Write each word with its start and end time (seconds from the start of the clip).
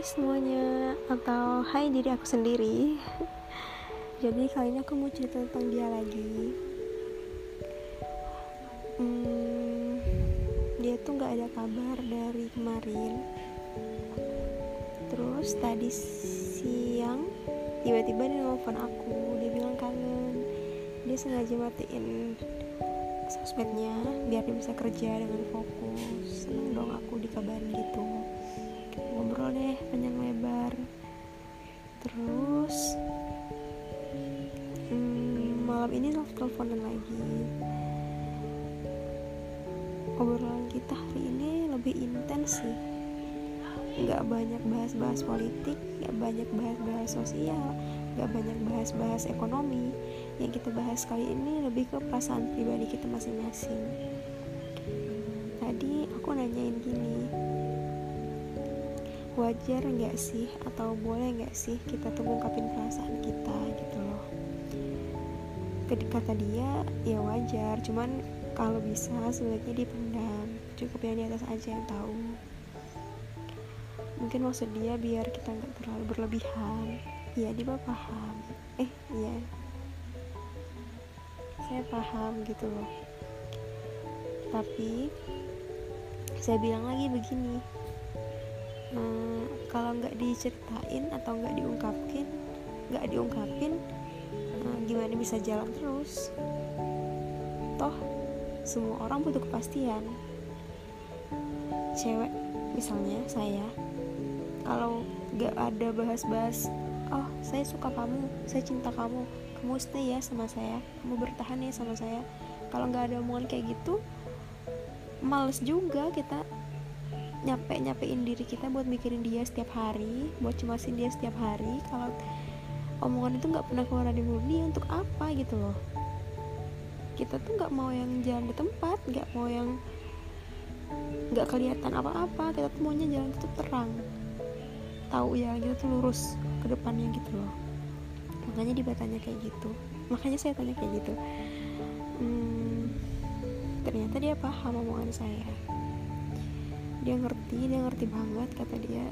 Semuanya. 0.00 0.96
Atau 1.12 1.60
hai 1.76 1.92
diri 1.92 2.08
aku 2.08 2.24
sendiri. 2.24 2.96
Jadi 4.24 4.48
kali 4.48 4.72
ini 4.72 4.80
aku 4.80 4.96
mau 4.96 5.12
cerita 5.12 5.36
tentang 5.44 5.68
dia 5.68 5.84
lagi. 5.92 6.56
Hmm, 8.96 10.00
Dia 10.80 10.96
tuh 11.04 11.20
gak 11.20 11.36
ada 11.36 11.48
kabar 11.52 11.96
dari 12.00 12.48
kemarin. 12.56 13.12
Terus 15.12 15.52
tadi 15.60 15.92
siang 15.92 17.28
Tiba-tiba 17.84 18.24
dia 18.24 18.40
nelfon 18.40 18.76
aku. 18.80 19.40
Dia 19.40 19.50
bilang 19.52 19.76
kangen. 19.76 20.48
Dia 21.04 21.16
sengaja 21.16 21.56
matiin 21.60 22.36
sosmednya 23.30 23.94
biar 24.26 24.42
dia 24.42 24.56
bisa 24.58 24.72
kerja 24.74 25.22
dengan 25.22 25.42
fokus. 25.54 26.44
Seneng 26.44 26.74
dong 26.74 26.90
aku 26.90 27.22
dikabarin 27.22 27.70
lagi 37.10 37.42
obrolan 40.20 40.68
kita 40.70 40.94
hari 40.94 41.20
ini 41.26 41.50
lebih 41.72 41.94
intens 41.96 42.62
sih. 42.62 42.76
Nggak 44.00 44.22
banyak 44.30 44.62
bahas-bahas 44.70 45.20
politik 45.26 45.76
nggak 46.00 46.14
banyak 46.16 46.48
bahas-bahas 46.56 47.10
sosial 47.10 47.66
nggak 48.14 48.30
banyak 48.30 48.58
bahas-bahas 48.70 49.26
ekonomi. 49.26 49.90
Yang 50.38 50.60
kita 50.60 50.68
bahas 50.72 51.02
kali 51.06 51.26
ini 51.26 51.66
lebih 51.66 51.90
ke 51.90 51.98
perasaan 51.98 52.54
pribadi 52.54 52.86
kita 52.90 53.06
masing-masing. 53.10 53.82
Tadi 55.58 56.06
aku 56.16 56.28
nanyain 56.32 56.76
gini 56.80 57.10
wajar 59.40 59.80
nggak 59.80 60.20
sih 60.20 60.52
atau 60.68 60.92
boleh 61.00 61.32
nggak 61.40 61.54
sih 61.56 61.80
kita 61.88 62.12
tuh 62.12 62.28
ngungkapin 62.28 62.66
perasaan 62.76 63.24
kita 63.24 63.56
gitu 63.72 63.98
loh 64.04 64.24
kata 65.98 66.36
dia 66.38 66.86
ya 67.02 67.18
wajar. 67.18 67.80
Cuman 67.82 68.22
kalau 68.54 68.78
bisa 68.78 69.10
sebaiknya 69.34 69.82
dipendam. 69.82 70.48
Cukup 70.78 71.00
yang 71.02 71.16
di 71.18 71.24
atas 71.26 71.42
aja 71.50 71.74
yang 71.74 71.84
tahu. 71.90 72.14
Mungkin 74.20 74.40
maksud 74.44 74.68
dia 74.76 74.94
biar 75.00 75.26
kita 75.32 75.50
nggak 75.50 75.72
terlalu 75.80 76.04
berlebihan. 76.12 76.86
Iya 77.34 77.50
dia 77.56 77.74
paham. 77.82 78.36
Eh 78.78 78.90
iya. 79.14 79.34
Saya 81.66 81.82
paham 81.88 82.44
gitu 82.44 82.66
loh. 82.68 82.90
Tapi 84.50 85.08
saya 86.38 86.58
bilang 86.58 86.84
lagi 86.86 87.06
begini. 87.08 87.56
Hmm, 88.90 89.46
kalau 89.70 89.94
nggak 89.94 90.18
diceritain 90.18 91.14
atau 91.14 91.38
nggak 91.38 91.54
diungkapin 91.54 92.26
nggak 92.90 93.06
diungkapin 93.06 93.78
gimana 94.90 95.14
bisa 95.14 95.38
jalan 95.38 95.70
terus? 95.78 96.34
Toh 97.78 97.94
semua 98.66 99.06
orang 99.06 99.22
butuh 99.22 99.38
kepastian. 99.38 100.02
Cewek 101.94 102.30
misalnya 102.74 103.22
saya 103.30 103.66
kalau 104.66 105.06
nggak 105.38 105.54
ada 105.54 105.88
bahas-bahas 105.94 106.66
oh 107.14 107.26
saya 107.42 107.62
suka 107.62 107.86
kamu 107.94 108.26
saya 108.50 108.62
cinta 108.66 108.90
kamu 108.90 109.22
kamu 109.62 109.74
stay 109.78 110.10
ya 110.10 110.18
sama 110.18 110.50
saya 110.50 110.82
kamu 111.06 111.22
bertahan 111.22 111.62
ya 111.62 111.70
sama 111.70 111.94
saya. 111.94 112.26
Kalau 112.74 112.90
nggak 112.90 113.14
ada 113.14 113.22
omongan 113.22 113.46
kayak 113.46 113.70
gitu 113.70 114.02
males 115.22 115.62
juga 115.62 116.10
kita 116.10 116.42
nyampe 117.40 117.72
nyampein 117.72 118.26
diri 118.26 118.44
kita 118.44 118.68
buat 118.68 118.84
mikirin 118.84 119.24
dia 119.24 119.40
setiap 119.46 119.70
hari 119.72 120.28
buat 120.42 120.58
cemasin 120.58 120.98
dia 120.98 121.14
setiap 121.14 121.32
hari. 121.38 121.78
Kalau 121.86 122.10
omongan 123.00 123.40
itu 123.40 123.46
nggak 123.48 123.66
pernah 123.72 123.84
keluar 123.88 124.04
dari 124.12 124.20
mulut 124.20 124.44
dia 124.44 124.62
untuk 124.68 124.84
apa 124.92 125.26
gitu 125.32 125.54
loh. 125.56 125.76
Kita 127.16 127.36
tuh 127.40 127.52
nggak 127.56 127.72
mau 127.72 127.88
yang 127.92 128.20
jalan 128.24 128.48
di 128.48 128.54
tempat 128.56 128.98
nggak 129.08 129.28
mau 129.32 129.48
yang 129.48 129.76
nggak 131.32 131.46
kelihatan 131.48 131.92
apa-apa. 131.96 132.52
Kita 132.52 132.68
tuh 132.68 132.80
maunya 132.84 133.06
jalan 133.08 133.32
itu 133.32 133.48
terang. 133.56 133.90
Tahu 135.10 135.30
ya 135.36 135.56
kita 135.56 135.74
tuh 135.80 135.88
lurus 135.88 136.36
ke 136.60 136.66
depannya 136.68 137.08
gitu 137.16 137.30
loh. 137.40 137.52
Makanya 138.52 138.72
dia 138.76 138.94
tanya 138.96 139.18
kayak 139.20 139.38
gitu. 139.48 139.70
Makanya 140.12 140.38
saya 140.38 140.52
tanya 140.56 140.76
kayak 140.76 140.92
gitu. 141.00 141.12
Hmm, 142.20 142.92
ternyata 143.88 144.16
dia 144.20 144.34
paham 144.36 144.76
omongan 144.76 145.10
saya. 145.12 145.48
Dia 147.00 147.16
ngerti 147.16 147.58
dia 147.64 147.80
ngerti 147.80 148.04
banget 148.12 148.48
kata 148.60 148.76
dia. 148.76 149.08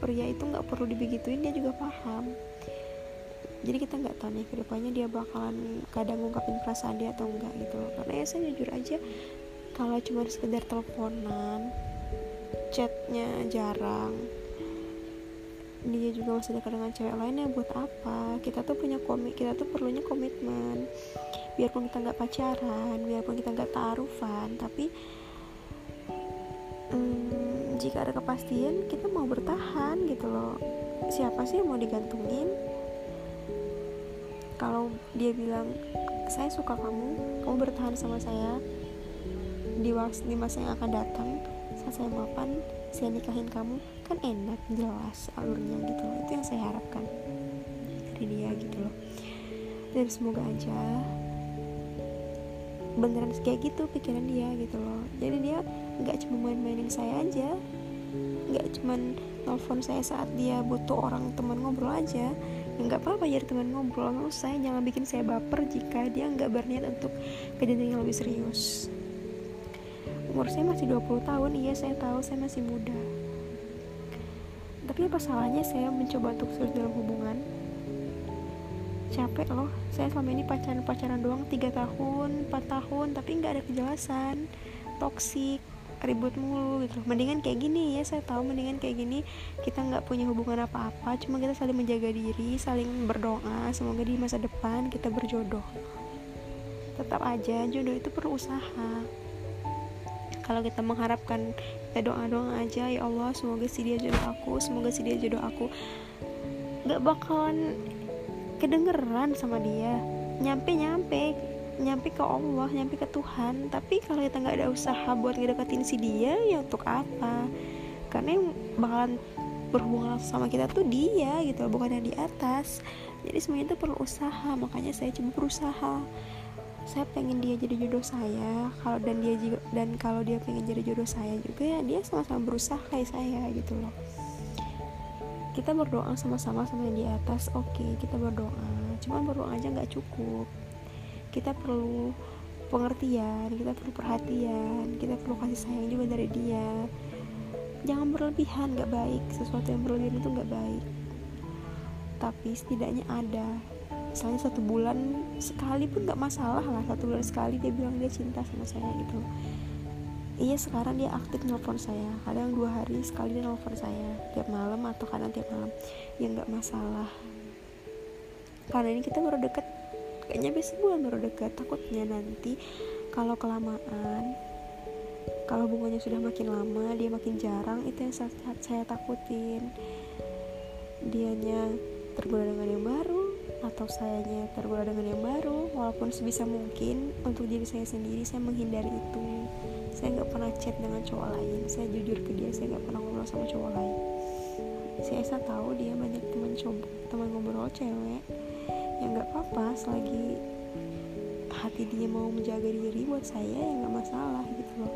Pria 0.00 0.32
itu 0.32 0.48
nggak 0.48 0.64
perlu 0.64 0.88
dibegituin 0.88 1.44
dia 1.44 1.52
juga 1.52 1.76
paham 1.76 2.32
jadi 3.60 3.76
kita 3.76 3.94
nggak 4.00 4.16
tahu 4.16 4.30
nih 4.32 4.46
ke 4.48 4.54
depannya 4.56 4.90
dia 4.90 5.06
bakalan 5.06 5.84
kadang 5.92 6.24
ngungkapin 6.24 6.56
perasaan 6.64 6.96
dia 6.96 7.12
atau 7.12 7.28
enggak 7.28 7.52
gitu 7.60 7.76
loh. 7.76 7.92
Karena 8.00 8.12
ya 8.16 8.24
saya 8.24 8.40
jujur 8.48 8.68
aja 8.72 8.96
kalau 9.76 9.96
cuma 10.00 10.24
sekedar 10.28 10.62
teleponan 10.64 11.68
chatnya 12.72 13.28
jarang 13.52 14.16
dia 15.80 16.12
juga 16.12 16.36
masih 16.36 16.60
dekat 16.60 16.72
dengan 16.76 16.92
cewek 16.92 17.16
lainnya 17.16 17.46
buat 17.48 17.68
apa? 17.72 18.36
Kita 18.44 18.60
tuh 18.64 18.76
punya 18.76 19.00
komit 19.00 19.36
kita 19.36 19.56
tuh 19.56 19.68
perlunya 19.68 20.04
komitmen. 20.04 20.88
Biarpun 21.56 21.88
kita 21.88 22.00
nggak 22.00 22.16
pacaran 22.20 22.98
biarpun 23.04 23.36
kita 23.36 23.52
nggak 23.52 23.72
taruhan 23.76 24.48
tapi 24.56 24.88
hmm, 26.92 27.76
jika 27.80 28.08
ada 28.08 28.12
kepastian 28.16 28.88
kita 28.88 29.04
mau 29.08 29.28
bertahan 29.28 30.00
gitu 30.08 30.24
loh. 30.28 30.56
Siapa 31.12 31.44
sih 31.48 31.60
yang 31.60 31.68
mau 31.72 31.80
digantungin 31.80 32.69
kalau 34.60 34.92
dia 35.16 35.32
bilang 35.32 35.72
saya 36.28 36.52
suka 36.52 36.76
kamu 36.76 37.16
kamu 37.40 37.56
bertahan 37.56 37.96
sama 37.96 38.20
saya. 38.20 38.60
Di, 39.80 39.96
di 40.28 40.36
masa 40.36 40.60
yang 40.60 40.76
akan 40.76 40.90
datang 40.92 41.40
saat 41.80 41.96
saya 41.96 42.12
mapan 42.12 42.60
saya 42.92 43.08
nikahin 43.16 43.48
kamu 43.48 43.80
kan 44.04 44.20
enak 44.20 44.60
jelas 44.76 45.32
alurnya 45.40 45.80
gitu 45.88 46.02
loh. 46.04 46.16
Itu 46.20 46.30
yang 46.36 46.44
saya 46.44 46.60
harapkan 46.68 47.04
dari 48.12 48.24
dia 48.28 48.52
gitu 48.60 48.76
loh. 48.76 48.94
Dan 49.96 50.06
semoga 50.12 50.44
aja 50.44 50.80
beneran 53.00 53.32
kayak 53.40 53.64
gitu 53.64 53.88
pikiran 53.88 54.28
dia 54.28 54.52
gitu 54.60 54.76
loh. 54.76 55.00
Jadi 55.16 55.36
dia 55.40 55.64
nggak 56.04 56.28
cuma 56.28 56.52
main-mainin 56.52 56.92
saya 56.92 57.24
aja 57.24 57.56
nggak 58.50 58.66
cuma 58.76 58.98
telepon 59.46 59.78
saya 59.78 60.02
saat 60.02 60.26
dia 60.34 60.58
butuh 60.60 61.06
orang 61.10 61.30
teman 61.38 61.62
ngobrol 61.62 61.94
aja 61.94 62.34
nggak 62.86 63.00
apa-apa 63.04 63.28
jadi 63.28 63.44
teman 63.44 63.72
ngobrol 63.72 64.12
menurut 64.14 64.32
saya. 64.32 64.56
Jangan 64.56 64.82
bikin 64.84 65.04
saya 65.04 65.22
baper 65.26 65.66
jika 65.68 66.08
dia 66.08 66.30
nggak 66.30 66.48
berniat 66.48 66.84
untuk 66.86 67.12
kejadian 67.60 67.96
yang 67.96 68.00
lebih 68.04 68.16
serius. 68.16 68.88
Umur 70.30 70.46
saya 70.46 70.64
masih 70.64 70.86
20 70.86 71.26
tahun. 71.26 71.50
Iya 71.58 71.74
saya 71.74 71.94
tahu 71.98 72.18
saya 72.22 72.38
masih 72.40 72.62
muda. 72.62 72.96
Tapi 74.86 75.06
apa 75.06 75.18
salahnya 75.22 75.62
saya 75.62 75.90
mencoba 75.90 76.34
untuk 76.34 76.50
serius 76.56 76.74
dalam 76.74 76.92
hubungan? 76.94 77.36
Capek 79.10 79.48
loh. 79.50 79.70
Saya 79.90 80.06
selama 80.10 80.30
ini 80.30 80.42
pacaran 80.46 80.82
pacaran 80.86 81.20
doang 81.20 81.42
3 81.50 81.70
tahun 81.74 82.30
4 82.46 82.74
tahun 82.74 83.06
tapi 83.12 83.30
nggak 83.42 83.52
ada 83.58 83.62
kejelasan. 83.66 84.46
Toksik 85.02 85.60
ribut 86.04 86.34
mulu 86.36 86.84
gitu. 86.84 87.00
Mendingan 87.04 87.44
kayak 87.44 87.60
gini 87.60 88.00
ya 88.00 88.02
saya 88.04 88.24
tahu 88.24 88.44
mendingan 88.46 88.80
kayak 88.80 88.96
gini. 89.00 89.24
Kita 89.60 89.84
nggak 89.84 90.08
punya 90.08 90.24
hubungan 90.28 90.64
apa-apa 90.64 91.20
cuma 91.20 91.36
kita 91.36 91.52
saling 91.52 91.76
menjaga 91.76 92.10
diri 92.10 92.56
saling 92.56 93.08
berdoa. 93.08 93.68
Semoga 93.76 94.02
di 94.04 94.16
masa 94.16 94.40
depan 94.40 94.88
kita 94.88 95.12
berjodoh. 95.12 95.64
Tetap 96.96 97.20
aja 97.24 97.64
jodoh 97.68 97.94
itu 97.96 98.08
perlu 98.12 98.36
usaha. 98.36 98.90
Kalau 100.44 100.66
kita 100.66 100.82
mengharapkan 100.82 101.54
kita 101.90 102.10
doa 102.10 102.26
doa 102.26 102.58
aja 102.58 102.90
ya 102.90 103.06
Allah 103.06 103.30
semoga 103.38 103.70
si 103.70 103.86
dia 103.86 103.98
jodoh 104.00 104.24
aku 104.34 104.58
semoga 104.58 104.90
si 104.90 105.06
dia 105.06 105.14
jodoh 105.14 105.40
aku. 105.40 105.70
Nggak 106.88 107.00
bakalan 107.04 107.76
kedengeran 108.58 109.36
sama 109.36 109.60
dia. 109.60 110.00
Nyampe 110.40 110.72
nyampe 111.80 112.12
ke 112.12 112.20
Allah 112.20 112.68
nyampe 112.68 113.00
ke 113.00 113.08
Tuhan. 113.08 113.72
Tapi 113.72 114.04
kalau 114.04 114.20
kita 114.22 114.36
nggak 114.38 114.56
ada 114.60 114.68
usaha 114.68 115.10
buat 115.16 115.34
ngedeketin 115.40 115.82
si 115.82 115.96
dia 115.96 116.36
ya 116.46 116.60
untuk 116.60 116.84
apa? 116.84 117.48
Karena 118.12 118.36
yang 118.36 118.46
bakalan 118.76 119.12
berhubungan 119.70 120.18
sama 120.18 120.50
kita 120.50 120.66
tuh 120.66 120.82
dia 120.84 121.40
gitu 121.46 121.66
bukan 121.72 121.96
yang 121.96 122.04
di 122.04 122.14
atas. 122.14 122.84
Jadi 123.24 123.38
semuanya 123.40 123.72
itu 123.72 123.76
perlu 123.80 123.96
usaha 123.98 124.50
makanya 124.54 124.92
saya 124.92 125.10
coba 125.16 125.30
berusaha. 125.34 125.94
Saya 126.88 127.04
pengen 127.14 127.38
dia 127.38 127.54
jadi 127.56 127.86
jodoh 127.86 128.04
saya. 128.04 128.72
Kalau 128.82 128.98
dan 129.00 129.22
dia 129.24 129.34
juga 129.38 129.58
dan 129.72 129.88
kalau 129.96 130.20
dia 130.20 130.42
pengen 130.42 130.66
jadi 130.68 130.82
jodoh 130.84 131.06
saya 131.06 131.38
juga 131.40 131.62
ya 131.64 131.80
dia 131.86 132.00
sama-sama 132.04 132.40
berusaha 132.44 132.80
kayak 132.92 133.08
saya 133.08 133.48
gitu 133.56 133.72
loh. 133.78 133.94
Kita 135.50 135.74
berdoa 135.74 136.14
sama-sama 136.14 136.62
sama 136.66 136.88
yang 136.90 136.96
di 136.96 137.06
atas 137.06 137.50
oke 137.52 137.68
okay, 137.72 137.90
kita 138.00 138.18
berdoa. 138.18 138.68
Cuma 139.00 139.22
berdoa 139.22 139.54
aja 139.54 139.70
nggak 139.70 139.92
cukup 139.92 140.50
kita 141.30 141.54
perlu 141.54 142.14
pengertian 142.70 143.50
kita 143.50 143.74
perlu 143.74 143.92
perhatian 143.94 144.94
kita 145.02 145.18
perlu 145.18 145.34
kasih 145.42 145.58
sayang 145.66 145.88
juga 145.90 146.14
dari 146.14 146.28
dia. 146.30 146.68
Jangan 147.88 148.12
berlebihan 148.12 148.76
nggak 148.76 148.92
baik. 148.92 149.22
Sesuatu 149.32 149.72
yang 149.72 149.82
berlebihan 149.82 150.20
itu 150.20 150.28
nggak 150.28 150.50
baik. 150.52 150.84
Tapi 152.20 152.50
setidaknya 152.52 153.04
ada. 153.08 153.48
Misalnya 154.12 154.40
satu 154.42 154.60
bulan 154.60 154.98
sekali 155.40 155.88
pun 155.88 156.04
nggak 156.04 156.20
masalah 156.20 156.62
lah. 156.62 156.82
Satu 156.84 157.08
bulan 157.08 157.24
sekali 157.24 157.56
dia 157.56 157.72
bilang 157.72 157.96
dia 157.96 158.12
cinta 158.12 158.44
sama 158.44 158.68
saya 158.68 158.90
gitu. 159.00 159.18
Iya 160.40 160.56
sekarang 160.56 161.00
dia 161.00 161.08
aktif 161.12 161.40
nelfon 161.48 161.80
saya. 161.80 162.12
Kadang 162.28 162.52
dua 162.52 162.68
hari 162.68 163.00
sekali 163.00 163.40
dia 163.40 163.44
nelfon 163.48 163.72
saya. 163.72 164.08
Tiap 164.36 164.48
malam 164.52 164.84
atau 164.84 165.08
kadang 165.08 165.32
tiap 165.32 165.48
malam. 165.48 165.72
Ya 166.20 166.28
nggak 166.28 166.48
masalah. 166.52 167.08
Karena 168.68 168.88
ini 168.92 169.00
kita 169.02 169.18
baru 169.24 169.40
deket 169.40 169.79
kayaknya 170.30 170.54
besok 170.54 170.78
bulan 170.78 171.02
baru 171.02 171.18
deket. 171.26 171.58
Takutnya 171.58 172.06
nanti 172.06 172.54
kalau 173.10 173.34
kelamaan 173.34 174.38
kalau 175.50 175.66
hubungannya 175.66 175.98
sudah 175.98 176.22
makin 176.22 176.54
lama 176.54 176.94
dia 176.94 177.10
makin 177.10 177.34
jarang 177.34 177.82
itu 177.82 178.06
yang 178.06 178.14
saya, 178.14 178.30
saya 178.62 178.86
takutin. 178.86 179.74
Dianya 181.02 181.74
tergoda 182.14 182.46
dengan 182.46 182.68
yang 182.70 182.84
baru 182.86 183.22
atau 183.66 183.90
sayanya 183.90 184.46
tergoda 184.54 184.86
dengan 184.86 185.10
yang 185.10 185.22
baru 185.26 185.74
walaupun 185.74 186.14
sebisa 186.14 186.46
mungkin 186.46 187.10
untuk 187.26 187.50
diri 187.50 187.66
saya 187.66 187.82
sendiri 187.82 188.22
saya 188.22 188.38
menghindari 188.38 188.86
itu. 188.86 189.26
Saya 189.90 190.22
nggak 190.22 190.30
pernah 190.30 190.50
chat 190.62 190.78
dengan 190.78 191.02
cowok 191.02 191.28
lain 191.34 191.66
saya 191.66 191.90
jujur 191.90 192.18
ke 192.22 192.30
dia 192.38 192.54
saya 192.54 192.78
nggak 192.78 192.84
pernah 192.86 193.00
ngobrol 193.02 193.26
sama 193.26 193.44
cowok 193.50 193.70
lain. 193.74 193.98
Saya 195.02 195.18
Esa 195.26 195.36
tahu 195.42 195.74
dia 195.74 195.98
banyak 195.98 196.22
teman 196.30 196.54
coba 196.54 196.86
teman 197.10 197.26
ngobrol 197.34 197.66
cewek 197.74 198.22
ya 199.00 199.06
nggak 199.08 199.26
apa-apa 199.32 199.72
selagi 199.74 200.36
hati 201.50 201.82
dia 201.88 202.06
mau 202.06 202.30
menjaga 202.30 202.68
diri 202.68 203.08
buat 203.08 203.24
saya 203.26 203.48
ya 203.48 203.74
nggak 203.80 203.94
masalah 204.04 204.44
gitu 204.54 204.72
loh. 204.84 204.92